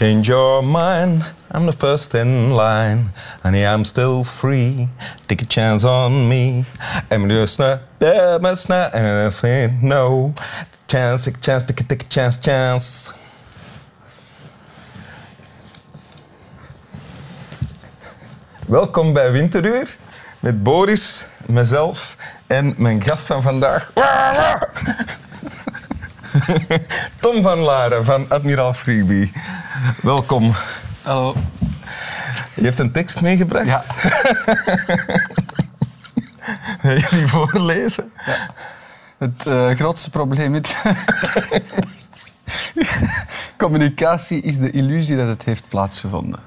Change 0.00 0.28
your 0.28 0.62
mind, 0.62 1.30
I'm 1.50 1.66
the 1.66 1.72
first 1.72 2.14
in 2.14 2.52
line. 2.52 3.10
Honey, 3.42 3.66
I'm 3.66 3.84
still 3.84 4.24
free. 4.24 4.88
Take 5.28 5.42
a 5.42 5.44
chance 5.44 5.84
on 5.84 6.26
me. 6.26 6.64
I'm 7.10 7.28
just 7.28 7.58
not 7.58 7.82
there, 7.98 8.38
but 8.38 8.66
not 8.66 8.94
anything. 8.94 9.86
No. 9.86 10.34
Chance, 10.88 11.26
take 11.26 11.36
a 11.36 11.40
chance, 11.42 11.64
take 11.64 11.80
a, 11.82 11.84
take 11.84 12.04
a 12.04 12.08
chance, 12.08 12.38
chance. 12.38 13.12
Welkom 18.66 19.12
bij 19.12 19.32
Winteruur 19.32 19.96
met 20.38 20.62
Boris, 20.62 21.26
mezelf 21.46 22.16
en 22.46 22.74
mijn 22.76 23.02
gast 23.02 23.26
van 23.26 23.42
vandaag. 23.42 23.92
Tom 27.20 27.42
van 27.42 27.58
Laren 27.58 28.04
van 28.04 28.28
Admiraal 28.28 28.74
Freebie. 28.74 29.32
Welkom. 30.02 30.54
Hallo. 31.02 31.36
Je 32.54 32.64
hebt 32.64 32.78
een 32.78 32.92
tekst 32.92 33.20
meegebracht? 33.20 33.66
Ja. 33.66 33.84
Wil 36.82 36.94
je 36.96 37.06
die 37.10 37.26
voorlezen? 37.26 38.12
Het 39.18 39.46
eh, 39.46 39.70
grootste 39.70 40.10
probleem 40.10 40.50
met 40.50 40.76
communicatie 43.56 44.40
is 44.42 44.58
de 44.58 44.70
illusie 44.70 45.16
dat 45.16 45.28
het 45.28 45.42
heeft 45.44 45.68
plaatsgevonden. 45.68 46.40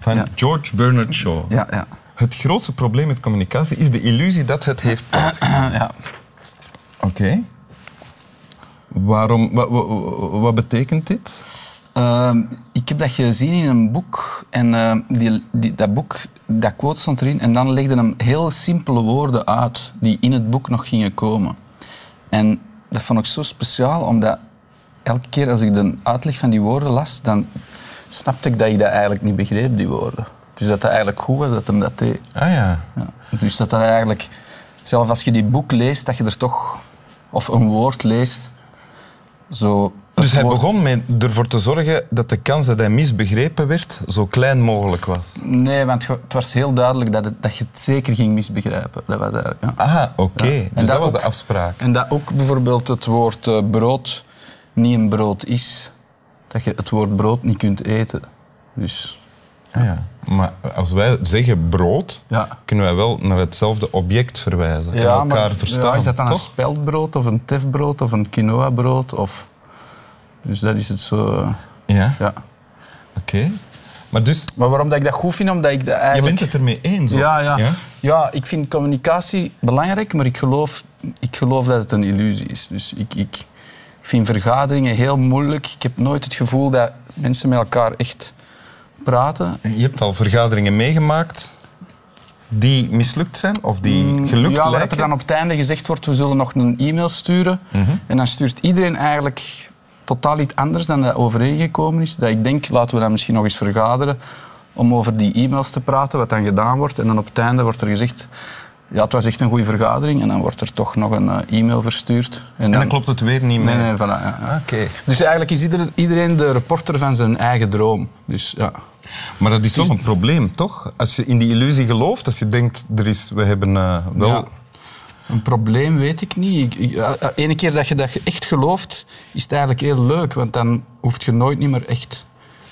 Van 0.00 0.16
Ja. 0.16 0.26
George 0.34 0.76
Bernard 0.76 1.14
Shaw. 1.14 1.52
Ja, 1.52 1.66
ja. 1.70 1.86
Het 2.14 2.36
grootste 2.36 2.74
probleem 2.74 3.06
met 3.06 3.20
communicatie 3.20 3.76
is 3.76 3.90
de 3.90 4.00
illusie 4.00 4.44
dat 4.44 4.64
het 4.64 4.80
heeft 4.80 5.02
plaatsgevonden. 5.10 5.72
ja. 5.72 5.90
Oké. 7.00 7.42
Waarom, 9.04 9.54
wat, 9.54 9.68
wat, 9.68 9.86
wat 10.30 10.54
betekent 10.54 11.06
dit? 11.06 11.40
Ehm, 11.92 12.42
ik 12.72 12.88
heb 12.88 12.98
dat 12.98 13.10
gezien 13.10 13.52
in 13.52 13.68
een 13.68 13.92
boek. 13.92 14.44
En 14.50 14.74
ehm, 14.74 15.00
die, 15.08 15.44
die, 15.52 15.74
dat 15.74 15.94
boek, 15.94 16.16
dat 16.46 16.72
quote 16.76 17.00
stond 17.00 17.20
erin. 17.20 17.40
En 17.40 17.52
dan 17.52 17.72
legde 17.72 17.94
hem 17.94 18.14
heel 18.16 18.50
simpele 18.50 19.00
woorden 19.00 19.46
uit 19.46 19.92
die 20.00 20.18
in 20.20 20.32
het 20.32 20.50
boek 20.50 20.68
nog 20.68 20.88
gingen 20.88 21.14
komen. 21.14 21.56
En 22.28 22.60
dat 22.88 23.02
vond 23.02 23.18
ik 23.18 23.26
zo 23.26 23.42
speciaal, 23.42 24.00
omdat 24.00 24.38
elke 25.02 25.28
keer 25.28 25.50
als 25.50 25.60
ik 25.60 25.74
de 25.74 25.94
uitleg 26.02 26.38
van 26.38 26.50
die 26.50 26.60
woorden 26.60 26.90
las, 26.90 27.22
dan 27.22 27.46
snapte 28.08 28.48
ik 28.48 28.58
dat 28.58 28.68
ik 28.68 28.78
dat 28.78 28.88
eigenlijk 28.88 29.22
niet 29.22 29.36
begreep, 29.36 29.76
die 29.76 29.88
woorden. 29.88 30.26
Dus 30.54 30.66
dat 30.66 30.80
dat 30.80 30.90
eigenlijk 30.90 31.20
goed 31.20 31.38
was 31.38 31.50
dat 31.50 31.66
hem 31.66 31.80
dat 31.80 31.98
deed. 31.98 32.20
Ah 32.32 32.50
ja. 32.50 32.80
Ja. 32.94 33.06
Dus 33.38 33.56
dat 33.56 33.70
dat 33.70 33.80
eigenlijk, 33.80 34.28
zelfs 34.82 35.10
als 35.10 35.22
je 35.22 35.32
die 35.32 35.44
boek 35.44 35.72
leest, 35.72 36.06
dat 36.06 36.16
je 36.16 36.24
er 36.24 36.36
toch, 36.36 36.78
of 37.30 37.48
een 37.48 37.68
woord 37.68 38.02
leest, 38.02 38.50
zo. 39.50 39.92
Dus 40.14 40.32
hij 40.32 40.42
begon 40.42 40.82
met 40.82 41.00
ervoor 41.18 41.46
te 41.46 41.58
zorgen 41.58 42.02
dat 42.10 42.28
de 42.28 42.36
kans 42.36 42.66
dat 42.66 42.78
hij 42.78 42.90
misbegrepen 42.90 43.66
werd 43.66 44.00
zo 44.08 44.26
klein 44.26 44.60
mogelijk 44.60 45.04
was. 45.04 45.38
Nee, 45.42 45.84
want 45.84 46.06
het 46.06 46.32
was 46.32 46.52
heel 46.52 46.72
duidelijk 46.72 47.12
dat, 47.12 47.24
het, 47.24 47.42
dat 47.42 47.56
je 47.56 47.64
het 47.70 47.78
zeker 47.78 48.14
ging 48.14 48.34
misbegrijpen. 48.34 49.02
Dat 49.06 49.18
was 49.18 49.32
eigenlijk, 49.32 49.60
ja. 49.60 49.72
Ah, 49.76 50.06
oké. 50.16 50.46
Ja. 50.46 50.60
Dus 50.60 50.70
dat, 50.74 50.86
dat 50.86 50.98
was 50.98 51.12
de 51.12 51.22
afspraak. 51.22 51.80
En 51.80 51.92
dat 51.92 52.06
ook 52.10 52.32
bijvoorbeeld 52.34 52.88
het 52.88 53.04
woord 53.04 53.46
eh, 53.46 53.58
brood 53.70 54.24
niet 54.72 54.98
een 54.98 55.08
brood 55.08 55.44
is. 55.44 55.90
Dat 56.48 56.64
je 56.64 56.72
het 56.76 56.90
woord 56.90 57.16
brood 57.16 57.42
niet 57.42 57.56
kunt 57.56 57.84
eten. 57.86 58.22
Dus 58.74 59.20
Ah, 59.70 59.84
ja. 59.84 60.06
Maar 60.30 60.52
als 60.74 60.92
wij 60.92 61.18
zeggen 61.22 61.68
brood, 61.68 62.22
ja. 62.26 62.48
kunnen 62.64 62.84
wij 62.84 62.94
wel 62.94 63.18
naar 63.22 63.38
hetzelfde 63.38 63.92
object 63.92 64.38
verwijzen. 64.38 64.92
en 64.92 65.02
elkaar 65.02 65.26
maar, 65.26 65.54
verstaan. 65.54 65.84
ja, 65.84 65.94
is 65.94 66.04
dat 66.04 66.16
dan 66.16 66.30
een 66.30 66.36
speldbrood 66.36 67.16
of 67.16 67.24
een 67.24 67.44
tefbrood 67.44 68.00
of 68.00 68.12
een 68.12 68.30
quinoa-brood? 68.30 69.14
Of... 69.14 69.46
Dus 70.42 70.60
dat 70.60 70.76
is 70.76 70.88
het 70.88 71.00
zo. 71.00 71.40
eh, 71.40 71.48
Ja, 71.96 72.14
ja. 72.18 72.32
oké. 73.18 73.50
Maar 74.08 74.22
dus, 74.22 74.44
Maar 74.54 74.68
waarom 74.68 74.88
dat 74.88 74.98
ik 74.98 75.04
dat 75.04 75.12
goed 75.14 75.34
vind? 75.34 75.50
Omdat 75.50 75.70
ik 75.72 75.78
dat 75.78 75.86
je 75.86 75.92
eigenlijk... 75.92 76.26
bent 76.26 76.40
het 76.40 76.54
ermee 76.54 76.78
eens? 76.82 77.12
ook? 77.12 77.18
Ja, 77.18 77.38
ja. 77.38 77.58
ja? 78.00 78.32
ik 78.32 78.46
vind 78.46 78.68
communicatie 78.68 79.52
belangrijk, 79.58 80.14
maar 80.14 80.26
ik 80.26 80.36
geloof, 80.36 80.84
ik 81.20 81.36
geloof 81.36 81.66
dat 81.66 81.78
het 81.80 81.92
een 81.92 82.04
illusie 82.04 82.46
is. 82.46 82.66
Dus 82.66 82.92
ik, 82.96 83.14
ik 83.14 83.44
vind 84.00 84.26
vergaderingen 84.26 84.94
heel 84.94 85.18
moeilijk. 85.18 85.66
Ik 85.66 85.82
heb 85.82 85.96
nooit 85.96 86.24
het 86.24 86.34
gevoel 86.34 86.70
dat 86.70 86.92
mensen 87.14 87.48
met 87.48 87.58
elkaar 87.58 87.92
echt 87.96 88.34
praten. 89.10 89.58
Je 89.62 89.82
hebt 89.82 90.00
al 90.00 90.14
vergaderingen 90.14 90.76
meegemaakt 90.76 91.54
die 92.48 92.90
mislukt 92.90 93.36
zijn 93.36 93.56
of 93.62 93.80
die 93.80 94.04
gelukt 94.28 94.48
Mm, 94.48 94.54
ja, 94.54 94.70
lijken. 94.70 94.90
er 94.90 94.96
dan 94.96 95.12
op 95.12 95.18
het 95.18 95.30
einde 95.30 95.56
gezegd 95.56 95.86
wordt, 95.86 96.06
we 96.06 96.14
zullen 96.14 96.36
nog 96.36 96.54
een 96.54 96.78
e-mail 96.78 97.08
sturen. 97.08 97.60
Mhm. 97.70 97.90
En 98.06 98.16
dan 98.16 98.26
stuurt 98.26 98.58
iedereen 98.58 98.96
eigenlijk 98.96 99.70
totaal 100.04 100.38
iets 100.38 100.54
anders 100.54 100.86
dan 100.86 101.02
dat 101.02 101.14
overeengekomen 101.14 102.02
is. 102.02 102.16
Dat 102.16 102.28
ik 102.28 102.44
denk, 102.44 102.68
laten 102.68 102.94
we 102.94 103.00
dan 103.00 103.10
misschien 103.10 103.34
nog 103.34 103.44
eens 103.44 103.56
vergaderen 103.56 104.18
om 104.72 104.94
over 104.94 105.16
die 105.16 105.32
e-mails 105.34 105.70
te 105.70 105.80
praten, 105.80 106.18
wat 106.18 106.28
dan 106.28 106.44
gedaan 106.44 106.78
wordt. 106.78 106.98
En 106.98 107.06
dan 107.06 107.18
op 107.18 107.26
het 107.26 107.38
einde 107.38 107.62
wordt 107.62 107.80
er 107.80 107.86
gezegd, 107.88 108.28
ja, 108.88 109.02
het 109.02 109.12
was 109.12 109.24
echt 109.24 109.40
een 109.40 109.48
goede 109.48 109.64
vergadering. 109.64 110.22
En 110.22 110.28
dan 110.28 110.40
wordt 110.40 110.60
er 110.60 110.72
toch 110.72 110.96
nog 110.96 111.10
een 111.10 111.28
eh, 111.28 111.58
e-mail 111.58 111.82
verstuurd. 111.82 112.42
En 112.56 112.70
dan 112.70 112.88
klopt 112.88 113.06
het 113.06 113.20
weer 113.20 113.42
niet 113.44 113.60
meer. 113.60 113.76
Nee, 113.76 113.84
nee, 113.86 113.94
voilà. 113.96 114.22
Ja. 114.22 114.62
Dus 115.04 115.20
eigenlijk 115.20 115.50
is 115.50 115.62
ieder- 115.62 115.88
iedereen 115.94 116.36
de 116.36 116.52
reporter 116.52 116.98
van 116.98 117.14
zijn 117.14 117.38
eigen 117.38 117.68
droom. 117.68 118.08
Dus 118.24 118.54
ja. 118.56 118.72
Maar 119.38 119.50
dat 119.50 119.64
is 119.64 119.76
wel 119.76 119.90
een 119.90 120.00
probleem, 120.00 120.54
toch? 120.54 120.92
Als 120.96 121.16
je 121.16 121.24
in 121.24 121.38
die 121.38 121.48
illusie 121.50 121.86
gelooft, 121.86 122.26
als 122.26 122.38
je 122.38 122.48
denkt, 122.48 122.84
er 122.96 123.06
is, 123.06 123.30
we 123.34 123.44
hebben 123.44 123.76
eh, 123.76 124.06
wel... 124.14 124.28
Ja. 124.28 124.44
Een 125.28 125.42
probleem 125.42 125.96
weet 125.96 126.20
ik 126.20 126.36
niet. 126.36 126.74
Ik, 126.74 126.80
ik, 126.80 126.94
ja, 126.94 127.16
ene 127.34 127.54
keer 127.54 127.72
dat 127.72 127.88
je 127.88 127.94
dat 127.94 128.10
echt 128.24 128.44
gelooft, 128.44 129.04
is 129.32 129.42
het 129.42 129.50
eigenlijk 129.52 129.80
heel 129.80 130.00
leuk. 130.02 130.32
Want 130.34 130.52
dan 130.52 130.84
hoef 131.00 131.24
je 131.24 131.32
nooit 131.32 131.58
niet 131.58 131.70
meer 131.70 131.86
echt 131.86 132.26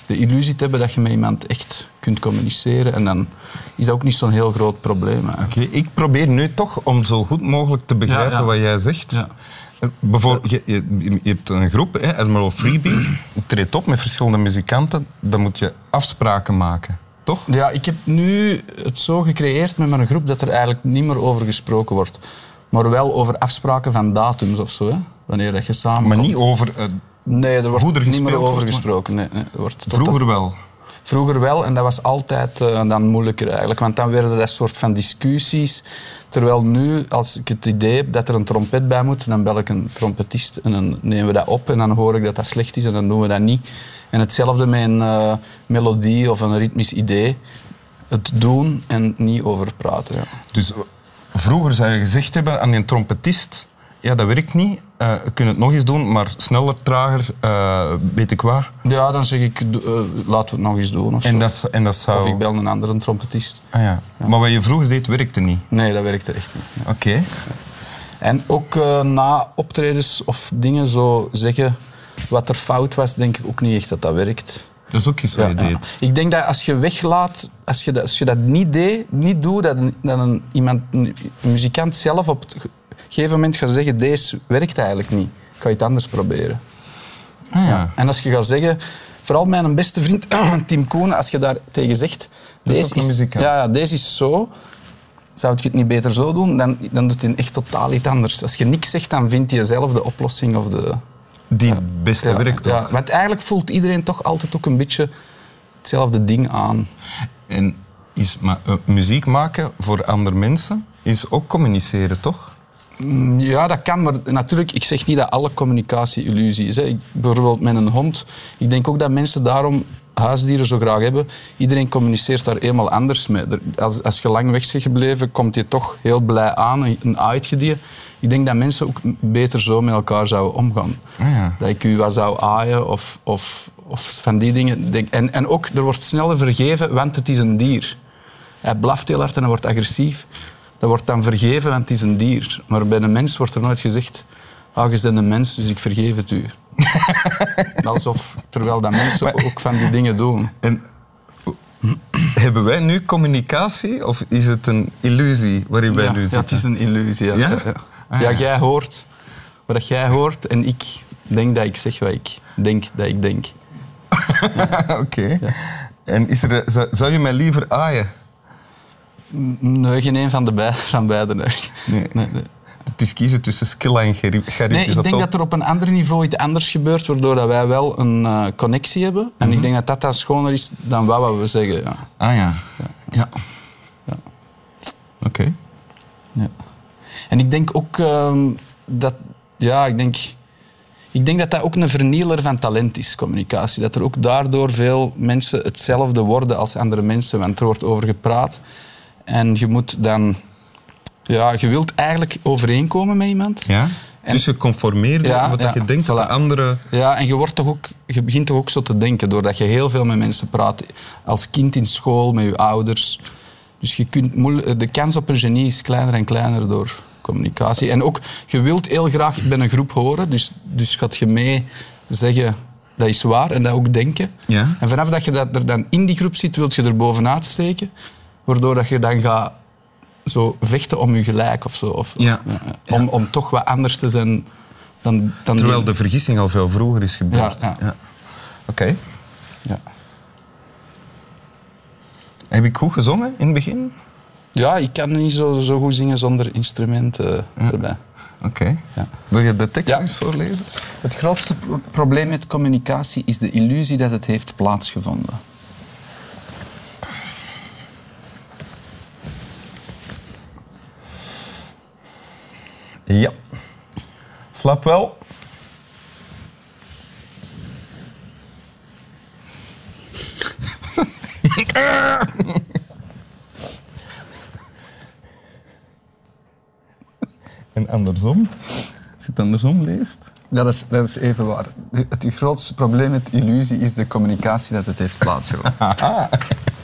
de 0.05 0.17
illusie 0.17 0.55
te 0.55 0.63
hebben 0.63 0.79
dat 0.81 0.93
je 0.93 1.01
met 1.01 1.11
iemand 1.11 1.47
echt 1.47 1.89
kunt 1.99 2.19
communiceren. 2.19 2.93
En 2.93 3.05
dan 3.05 3.27
is 3.75 3.85
dat 3.85 3.95
ook 3.95 4.03
niet 4.03 4.15
zo'n 4.15 4.31
heel 4.31 4.51
groot 4.51 4.81
probleem. 4.81 5.29
Oké, 5.45 5.59
ik 5.59 5.87
probeer 5.93 6.27
nu 6.27 6.53
toch 6.53 6.79
om 6.83 7.03
zo 7.03 7.23
goed 7.25 7.41
mogelijk 7.41 7.83
te 7.85 7.95
begrijpen 7.95 8.31
Ja, 8.31 8.39
ja. 8.39 8.45
wat 8.45 8.55
jij 8.57 8.77
zegt. 8.77 9.11
Ja. 9.11 9.27
Eh, 9.79 9.89
Bijvoorbeeld, 9.99 10.49
je, 10.51 10.61
je, 10.65 10.83
je 10.99 11.19
hebt 11.29 11.49
een 11.49 11.69
groep, 11.69 11.93
hè, 12.01 12.17
Admiral 12.17 12.51
Freebie, 12.51 13.17
treedt 13.45 13.75
op 13.75 13.85
met 13.85 13.99
verschillende 13.99 14.37
muzikanten. 14.37 15.07
Dan 15.19 15.41
moet 15.41 15.59
je 15.59 15.73
afspraken 15.89 16.57
maken, 16.57 16.97
toch? 17.23 17.39
Ja, 17.45 17.69
ik 17.69 17.85
heb 17.85 17.95
nu 18.03 18.61
het 18.83 18.97
zo 18.97 19.21
gecreëerd 19.21 19.77
met 19.77 19.89
mijn 19.89 20.07
groep 20.07 20.27
dat 20.27 20.41
er 20.41 20.49
eigenlijk 20.49 20.83
niet 20.83 21.03
meer 21.03 21.19
over 21.21 21.45
gesproken 21.45 21.95
wordt. 21.95 22.19
Maar 22.69 22.89
wel 22.89 23.13
over 23.13 23.37
afspraken 23.37 23.91
van 23.91 24.13
datums 24.13 24.59
of 24.59 24.71
zo. 24.71 24.89
Hè? 24.89 24.97
Wanneer 25.25 25.51
dat 25.51 25.65
je 25.65 25.73
samen 25.73 26.07
Maar 26.07 26.17
niet 26.17 26.35
over... 26.35 26.71
eh, 26.77 26.85
Nee, 27.27 27.55
er 27.55 27.69
wordt 27.69 27.95
er 27.97 28.07
niet 28.07 28.21
meer 28.21 28.35
over 28.35 28.53
wordt, 28.53 28.65
gesproken. 28.65 29.15
Nee, 29.15 29.27
nee, 29.31 29.43
er 29.53 29.59
wordt 29.59 29.85
vroeger 29.87 30.25
wel. 30.25 30.53
Vroeger 31.03 31.39
wel, 31.39 31.65
en 31.65 31.73
dat 31.73 31.83
was 31.83 32.03
altijd 32.03 32.61
eh, 32.61 32.87
dan 32.87 33.07
moeilijker 33.07 33.47
eigenlijk. 33.47 33.79
Want 33.79 33.95
dan 33.95 34.11
werden 34.11 34.37
dat 34.37 34.49
soort 34.49 34.77
van 34.77 34.93
discussies. 34.93 35.83
Terwijl 36.29 36.63
nu, 36.63 37.05
als 37.09 37.37
ik 37.37 37.47
het 37.47 37.65
idee 37.65 37.95
heb 37.95 38.13
dat 38.13 38.29
er 38.29 38.35
een 38.35 38.43
trompet 38.43 38.87
bij 38.87 39.03
moet, 39.03 39.27
dan 39.27 39.43
bel 39.43 39.57
ik 39.57 39.69
een 39.69 39.89
trompetist 39.93 40.57
en 40.57 40.71
dan 40.71 40.97
nemen 41.01 41.27
we 41.27 41.33
dat 41.33 41.47
op 41.47 41.69
en 41.69 41.77
dan 41.77 41.91
hoor 41.91 42.15
ik 42.15 42.23
dat 42.23 42.35
dat 42.35 42.45
slecht 42.45 42.77
is 42.77 42.85
en 42.85 42.93
dan 42.93 43.07
doen 43.07 43.19
we 43.19 43.27
dat 43.27 43.39
niet. 43.39 43.69
En 44.09 44.19
hetzelfde 44.19 44.65
met 44.65 44.81
een 44.81 45.01
eh, 45.01 45.33
melodie 45.65 46.31
of 46.31 46.39
een 46.41 46.57
ritmisch 46.57 46.93
idee. 46.93 47.37
Het 48.07 48.31
doen 48.33 48.83
en 48.87 49.13
niet 49.17 49.43
over 49.43 49.67
praten. 49.77 50.15
Ja. 50.15 50.23
Dus 50.51 50.71
vroeger 51.33 51.73
zou 51.73 51.91
je 51.91 51.99
gezegd 51.99 52.33
hebben 52.33 52.61
aan 52.61 52.71
die 52.71 52.85
trompetist... 52.85 53.67
Ja, 54.05 54.15
dat 54.15 54.27
werkt 54.27 54.53
niet. 54.53 54.79
Eh 54.97 55.13
we 55.23 55.31
kunnen 55.31 55.53
het 55.53 55.63
nog 55.63 55.73
eens 55.73 55.85
doen, 55.85 56.11
maar 56.11 56.33
sneller, 56.37 56.75
trager, 56.83 57.25
eh, 57.39 57.91
weet 58.13 58.31
ik 58.31 58.41
wat. 58.41 58.63
ja, 58.83 59.11
dan 59.11 59.23
zeg 59.23 59.39
ik, 59.39 59.59
eh, 59.59 59.67
laten 60.25 60.55
we 60.55 60.61
het 60.61 60.69
nog 60.71 60.77
eens 60.77 60.91
doen. 60.91 61.15
Of, 61.15 61.21
zo. 61.21 61.27
En 61.27 61.39
dat, 61.39 61.63
en 61.71 61.83
dat 61.83 61.95
zou... 61.95 62.21
of 62.21 62.27
ik 62.27 62.37
bel 62.37 62.55
een 62.55 62.67
andere 62.67 62.97
trompetist. 62.97 63.61
Ah, 63.69 63.81
ja. 63.81 64.01
Maar 64.27 64.39
wat 64.39 64.49
je 64.49 64.61
vroeger 64.61 64.89
deed, 64.89 65.07
werkte 65.07 65.39
niet. 65.39 65.59
Nee, 65.67 65.93
dat 65.93 66.03
werkte 66.03 66.31
echt 66.31 66.49
niet. 66.53 66.85
nee. 66.85 66.95
Oké. 66.95 67.23
En 68.19 68.43
ook 68.47 68.75
na 69.03 69.51
optredens 69.55 70.21
of 70.25 70.51
dingen 70.53 70.87
zo 70.87 71.29
zeggen 71.31 71.75
wat 72.29 72.49
er 72.49 72.55
fout 72.55 72.95
was, 72.95 73.13
denk 73.13 73.37
ik 73.37 73.45
ook 73.47 73.61
niet 73.61 73.75
echt 73.75 73.89
dat 73.89 74.01
dat 74.01 74.13
werkt. 74.13 74.69
Dat 74.89 75.01
is 75.01 75.07
ook 75.07 75.21
iets 75.21 75.35
wat 75.35 75.47
je 75.47 75.55
Ja, 75.55 75.61
ja. 75.61 75.67
deed. 75.67 75.97
Ik 75.99 76.15
denk 76.15 76.31
dat 76.31 76.45
als 76.45 76.65
je 76.65 76.75
weglaat, 76.75 77.49
als 77.63 77.83
je 77.83 77.91
dat, 77.91 78.01
als 78.01 78.17
je 78.17 78.25
dat 78.25 78.37
niet 78.37 78.73
deed, 78.73 79.11
niet 79.11 79.43
doet, 79.43 79.63
dat 79.63 79.77
een, 79.77 79.95
dat 80.01 80.19
een, 80.19 80.43
iemand, 80.51 80.81
een 80.91 81.15
muzikant 81.41 81.95
zelf 81.95 82.29
op 82.29 82.41
het 82.41 82.55
gegeven 83.15 83.35
moment 83.35 83.57
gaat 83.57 83.69
zeggen, 83.69 83.97
deze 83.97 84.39
werkt 84.47 84.77
eigenlijk 84.77 85.09
niet. 85.09 85.29
Ik 85.55 85.61
ga 85.61 85.69
iets 85.69 85.83
anders 85.83 86.07
proberen. 86.07 86.59
Ah, 87.51 87.67
ja. 87.67 87.91
En 87.95 88.07
als 88.07 88.19
je 88.19 88.31
gaat 88.31 88.45
zeggen, 88.45 88.79
vooral 89.21 89.45
mijn 89.45 89.75
beste 89.75 90.01
vriend 90.01 90.25
Tim 90.65 90.87
Koen, 90.87 91.13
als 91.13 91.29
je 91.29 91.39
daar 91.39 91.55
tegen 91.71 91.95
zegt, 91.95 92.29
Dat 92.63 92.75
is 92.75 92.81
deze 92.81 92.99
een 92.99 93.05
muzikant. 93.07 93.43
ja, 93.43 93.55
ja, 93.55 93.67
deze 93.67 93.93
is 93.93 94.15
zo, 94.15 94.49
zou 95.33 95.53
ik 95.57 95.63
het 95.63 95.73
niet 95.73 95.87
beter 95.87 96.11
zo 96.11 96.33
doen, 96.33 96.57
dan, 96.57 96.77
dan 96.91 97.07
doet 97.07 97.21
hij 97.21 97.35
echt 97.35 97.53
totaal 97.53 97.93
iets 97.93 98.07
anders. 98.07 98.41
Als 98.41 98.55
je 98.55 98.65
niks 98.65 98.89
zegt, 98.89 99.09
dan 99.09 99.29
vindt 99.29 99.51
hij 99.51 99.63
zelf 99.63 99.93
de 99.93 100.03
oplossing 100.03 100.55
of 100.55 100.67
de... 100.67 100.93
Die 101.47 101.69
het 101.69 102.03
beste 102.03 102.27
Ja, 102.27 102.37
werkt 102.37 102.65
ja, 102.65 102.79
ook. 102.79 102.89
want 102.89 103.09
eigenlijk 103.09 103.41
voelt 103.41 103.69
iedereen 103.69 104.03
toch 104.03 104.23
altijd 104.23 104.55
ook 104.55 104.65
een 104.65 104.77
beetje 104.77 105.09
hetzelfde 105.77 106.23
ding 106.25 106.49
aan. 106.49 106.87
En 107.47 107.75
is, 108.13 108.37
maar, 108.39 108.57
eh, 108.65 108.73
muziek 108.85 109.25
maken 109.25 109.71
voor 109.79 110.05
andere 110.05 110.35
mensen 110.35 110.85
is 111.01 111.29
ook 111.29 111.47
communiceren, 111.47 112.19
toch? 112.19 112.54
Mm, 112.97 113.39
Ja, 113.39 113.67
dat 113.67 113.81
kan, 113.81 114.03
maar 114.03 114.13
natuurlijk, 114.25 114.71
ik 114.71 114.83
zeg 114.83 115.05
niet 115.05 115.17
dat 115.17 115.29
alle 115.29 115.53
communicatie 115.53 116.23
illusie 116.25 116.67
is. 116.67 116.75
Hè. 116.75 116.81
Ik, 116.83 116.97
bijvoorbeeld 117.11 117.61
met 117.61 117.75
een 117.75 117.87
hond. 117.87 118.25
Ik 118.57 118.69
denk 118.69 118.87
ook 118.87 118.99
dat 118.99 119.11
mensen 119.11 119.43
daarom 119.43 119.83
huisdieren 120.13 120.65
zo 120.65 120.79
graag 120.79 120.99
hebben. 120.99 121.27
Iedereen 121.57 121.89
communiceert 121.89 122.45
daar 122.45 122.57
eenmaal 122.57 122.89
anders 122.91 123.27
mee. 123.27 123.43
Als, 123.77 124.03
als 124.03 124.19
je 124.21 124.29
lang 124.29 124.51
weg 124.51 124.71
bent 124.71 124.83
gebleven, 124.83 125.31
komt 125.31 125.55
je 125.55 125.67
toch 125.67 125.97
heel 126.01 126.19
blij 126.19 126.55
aan, 126.55 126.83
een- 126.83 127.17
die. 127.57 127.77
Ik 128.19 128.29
denk 128.29 128.45
dat 128.45 128.55
mensen 128.55 128.87
ook 128.87 128.99
beter 129.19 129.61
zo 129.61 129.81
met 129.81 129.93
elkaar 129.93 130.27
zouden 130.27 130.53
omgaan. 130.53 130.95
Ah, 131.19 131.29
ja. 131.29 131.55
Dat 131.59 131.69
ik 131.69 131.83
u 131.83 131.97
wat 131.97 132.13
zou 132.13 132.41
aaien 132.41 132.87
of, 132.87 133.19
of, 133.23 133.69
of 133.87 134.19
van 134.21 134.37
die 134.37 134.53
dingen. 134.53 134.93
En, 135.09 135.33
en 135.33 135.47
ook, 135.47 135.67
er 135.75 135.81
wordt 135.81 136.03
sneller 136.03 136.37
vergeven, 136.37 136.93
want 136.93 137.15
het 137.15 137.29
is 137.29 137.39
een 137.39 137.57
dier. 137.57 137.97
Hij 138.61 138.75
blaft 138.75 139.07
heel 139.07 139.19
hard 139.19 139.33
en 139.33 139.39
hij 139.39 139.47
wordt 139.49 139.65
agressief. 139.65 140.25
Dat 140.77 140.89
wordt 140.89 141.07
dan 141.07 141.23
vergeven, 141.23 141.69
want 141.69 141.81
het 141.81 141.91
is 141.91 142.01
een 142.01 142.17
dier. 142.17 142.61
Maar 142.67 142.87
bij 142.87 143.01
een 143.01 143.11
mens 143.11 143.37
wordt 143.37 143.55
er 143.55 143.61
nooit 143.61 143.79
gezegd... 143.79 144.25
Ah, 144.73 144.91
je 144.91 144.99
bent 145.01 145.17
een 145.17 145.27
mens, 145.27 145.55
dus 145.55 145.69
ik 145.69 145.79
vergeef 145.79 146.15
het 146.15 146.31
u. 146.31 146.45
Alsof, 147.83 148.35
terwijl 148.49 148.81
dat 148.81 148.91
mensen 148.91 149.45
ook 149.45 149.59
van 149.59 149.77
die 149.77 149.89
dingen 149.89 150.17
doen. 150.17 150.49
En 150.59 150.83
hebben 152.39 152.63
wij 152.63 152.79
nu 152.79 153.05
communicatie 153.05 154.07
of 154.07 154.23
is 154.27 154.45
het 154.45 154.67
een 154.67 154.89
illusie 155.01 155.65
waarin 155.69 155.93
wij 155.93 156.03
ja, 156.03 156.11
nu 156.11 156.21
ja, 156.21 156.27
zitten? 156.27 156.39
het 156.39 156.51
is 156.51 156.63
een 156.63 156.77
illusie. 156.77 157.25
Ja, 157.25 157.35
Ja? 157.35 157.49
ja? 157.49 157.61
ja. 157.65 157.73
Ah, 158.07 158.21
Ja, 158.21 158.29
ja. 158.29 158.37
jij 158.37 158.57
hoort 158.57 159.05
wat 159.65 159.87
jij 159.87 160.07
hoort 160.07 160.47
en 160.47 160.65
ik 160.67 160.83
denk 161.23 161.55
dat 161.55 161.65
ik 161.65 161.75
zeg 161.75 161.99
wat 161.99 162.11
ik 162.11 162.37
denk 162.55 162.83
dat 162.93 163.07
ik 163.07 163.21
denk. 163.21 163.45
Oké. 165.01 165.39
En 166.03 166.27
is 166.27 166.43
er, 166.43 166.63
zou, 166.65 166.87
zou 166.91 167.11
je 167.11 167.19
mij 167.19 167.33
liever 167.33 167.65
aaien? 167.67 168.11
Nee, 169.59 170.01
geen 170.01 170.15
een 170.15 170.29
van, 170.29 170.45
de 170.45 170.53
bij, 170.53 170.73
van 170.73 171.07
beiden. 171.07 171.41
eigenlijk. 171.41 171.73
Nee. 171.85 172.07
Nee, 172.13 172.27
nee. 172.33 172.43
Het 172.83 173.01
is 173.01 173.13
kiezen 173.13 173.41
tussen 173.41 173.65
Skilla 173.65 174.01
en 174.01 174.15
Gerrit. 174.15 174.57
Nee, 174.69 174.85
ik 174.85 175.03
denk 175.03 175.19
dat 175.19 175.33
er 175.33 175.41
op 175.41 175.53
een 175.53 175.63
ander 175.63 175.91
niveau 175.91 176.25
iets 176.25 176.37
anders 176.37 176.69
gebeurt, 176.69 177.07
waardoor 177.07 177.35
dat 177.35 177.47
wij 177.47 177.67
wel 177.67 177.99
een 177.99 178.25
eh, 178.25 178.47
connectie 178.55 179.03
hebben. 179.03 179.31
En 179.37 179.51
ik 179.51 179.61
denk 179.61 179.73
dat 179.73 179.87
dat 179.87 180.01
dan 180.01 180.13
schoner 180.13 180.51
is 180.51 180.69
dan 180.77 181.05
wat 181.05 181.19
wat 181.19 181.37
we 181.37 181.47
zeggen. 181.47 181.81
Ja. 181.81 181.95
Ah 182.17 182.35
ja. 182.35 182.55
Ja. 183.11 183.29
Ja. 184.03 184.17
Oké. 185.25 185.53
Ja. 186.31 186.47
En 187.29 187.39
ik 187.39 187.51
denk 187.51 187.69
ook 187.73 187.99
ehm, 187.99 188.49
dat, 188.85 189.13
ja, 189.57 189.85
ik 189.85 189.97
denk, 189.97 190.15
ik 191.11 191.25
denk 191.25 191.39
dat 191.39 191.51
dat 191.51 191.61
ook 191.61 191.75
een 191.75 191.89
vernieler 191.89 192.41
van 192.41 192.59
talent 192.59 192.97
is, 192.97 193.15
communicatie. 193.15 193.81
Dat 193.81 193.95
er 193.95 194.03
ook 194.03 194.21
daardoor 194.21 194.71
veel 194.71 195.13
mensen 195.15 195.59
hetzelfde 195.59 196.21
worden 196.21 196.57
als 196.57 196.75
andere 196.75 197.01
mensen, 197.01 197.39
want 197.39 197.59
er 197.59 197.65
wordt 197.65 197.83
over 197.83 198.05
gepraat. 198.05 198.59
En 199.25 199.55
je 199.55 199.67
moet 199.67 199.95
dan, 200.03 200.35
ja, 201.23 201.53
je 201.57 201.67
wilt 201.67 201.95
eigenlijk 201.95 202.37
overeenkomen 202.41 203.17
met 203.17 203.27
iemand. 203.27 203.63
Ja? 203.67 203.87
En- 204.21 204.33
dus 204.33 204.45
je 204.45 204.57
conformeert 204.57 205.25
Ja, 205.25 205.53
ja, 205.57 205.71
je 205.73 205.85
denkt 205.85 206.05
dat 206.05 206.17
de 206.17 206.23
voilà. 206.23 206.27
andere... 206.29 206.77
Ja, 206.91 207.15
en 207.17 207.27
je, 207.27 207.35
wordt 207.35 207.55
toch 207.55 207.67
ook, 207.67 207.85
je 208.05 208.23
begint 208.23 208.47
toch 208.47 208.57
ook 208.57 208.69
zo 208.69 208.81
te 208.81 208.97
denken 208.97 209.29
doordat 209.29 209.57
je 209.57 209.63
heel 209.63 209.89
veel 209.89 210.05
met 210.05 210.17
mensen 210.17 210.49
praat. 210.49 210.83
Als 211.25 211.49
kind 211.49 211.75
in 211.75 211.85
school, 211.85 212.31
met 212.33 212.43
je 212.43 212.55
ouders. 212.55 213.19
Dus 213.79 213.95
je 213.95 214.05
kunt 214.05 214.79
de 214.79 214.87
kans 214.87 215.15
op 215.15 215.29
een 215.29 215.37
genie 215.37 215.65
is 215.65 215.81
kleiner 215.81 216.13
en 216.13 216.25
kleiner 216.25 216.67
door 216.67 216.91
communicatie. 217.21 217.91
En 217.91 218.03
ook, 218.03 218.19
je 218.45 218.61
wilt 218.61 218.87
heel 218.87 219.05
graag 219.05 219.41
bij 219.41 219.59
een 219.59 219.69
groep 219.69 219.91
horen. 219.91 220.29
Dus, 220.29 220.51
dus 220.63 220.95
gaat 220.95 221.17
je 221.17 221.25
mee 221.25 221.63
zeggen, 222.07 222.55
dat 222.95 223.07
is 223.07 223.21
waar. 223.21 223.51
En 223.51 223.63
dat 223.63 223.73
ook 223.73 223.93
denken. 223.93 224.31
Ja. 224.47 224.75
En 224.79 224.89
vanaf 224.89 225.09
dat 225.09 225.25
je 225.25 225.31
dat 225.31 225.55
er 225.55 225.65
dan 225.65 225.85
in 225.89 226.05
die 226.05 226.15
groep 226.15 226.35
zit, 226.35 226.55
wilt 226.55 226.75
je 226.75 226.83
er 226.83 226.95
bovenuit 226.95 227.45
steken. 227.45 227.89
Waardoor 228.45 228.75
dat 228.75 228.87
je 228.87 228.99
dan 228.99 229.21
gaat 229.21 229.51
zo 230.25 230.57
vechten 230.61 230.99
om 230.99 231.15
je 231.15 231.23
gelijk 231.23 231.65
of 231.65 231.75
zo. 231.75 231.85
Of, 231.85 232.13
Ja. 232.17 232.41
Om, 232.89 233.07
om 233.07 233.29
toch 233.31 233.49
wat 233.49 233.65
anders 233.65 233.97
te 233.97 234.09
zijn 234.09 234.47
dan, 235.01 235.33
dan 235.43 235.57
Terwijl 235.57 235.77
die- 235.77 235.85
de 235.87 235.95
vergissing 235.95 236.39
al 236.39 236.49
veel 236.49 236.69
vroeger 236.69 237.03
is 237.03 237.15
gebeurd. 237.15 237.61
Ja, 237.61 237.77
ja. 237.79 237.95
Oké. 238.65 238.95
Ja. 239.61 239.79
Heb 242.49 242.63
ik 242.63 242.77
goed 242.77 242.93
gezongen 242.93 243.33
in 243.37 243.45
het 243.45 243.53
begin? 243.55 243.93
ja, 244.51 244.77
ik 244.77 244.93
kan 244.93 245.11
niet 245.11 245.31
zo, 245.31 245.59
zo 245.59 245.79
goed 245.79 245.95
zingen 245.95 246.17
zonder 246.17 246.55
instrumenten 246.55 247.45
erbij. 247.57 247.95
Oké. 248.41 248.77
Ja. 248.93 249.07
Wil 249.27 249.39
je 249.39 249.55
de 249.55 249.71
tekst 249.71 249.93
eens 249.93 250.15
voorlezen? 250.15 250.65
Het 251.01 251.15
grootste 251.15 251.53
pro- 251.53 251.79
probleem 251.91 252.27
met 252.27 252.47
communicatie 252.47 253.23
is 253.25 253.37
de 253.37 253.51
illusie 253.51 253.97
dat 253.97 254.11
het 254.11 254.25
heeft 254.25 254.55
plaatsgevonden. 254.55 255.33
Ja. 263.05 263.31
Slap 264.65 264.83
wel. 264.83 265.13
en 277.73 277.89
andersom. 277.89 278.47
Als 279.15 279.17
je 279.17 279.25
het 279.25 279.39
andersom 279.39 279.81
leest. 279.81 280.31
Ja, 280.49 280.63
dat 280.63 280.73
is, 280.73 280.87
dat 280.87 281.07
is 281.07 281.15
even 281.15 281.45
waar. 281.45 281.65
Het 281.91 282.25
grootste 282.29 282.73
probleem 282.73 283.11
met 283.11 283.27
illusie 283.31 283.79
is 283.79 283.93
de 283.93 284.07
communicatie 284.07 284.75
dat 284.75 284.85
het 284.85 284.99
heeft 284.99 285.17
plaatsgevonden. 285.17 285.73
Haha. 285.77 286.29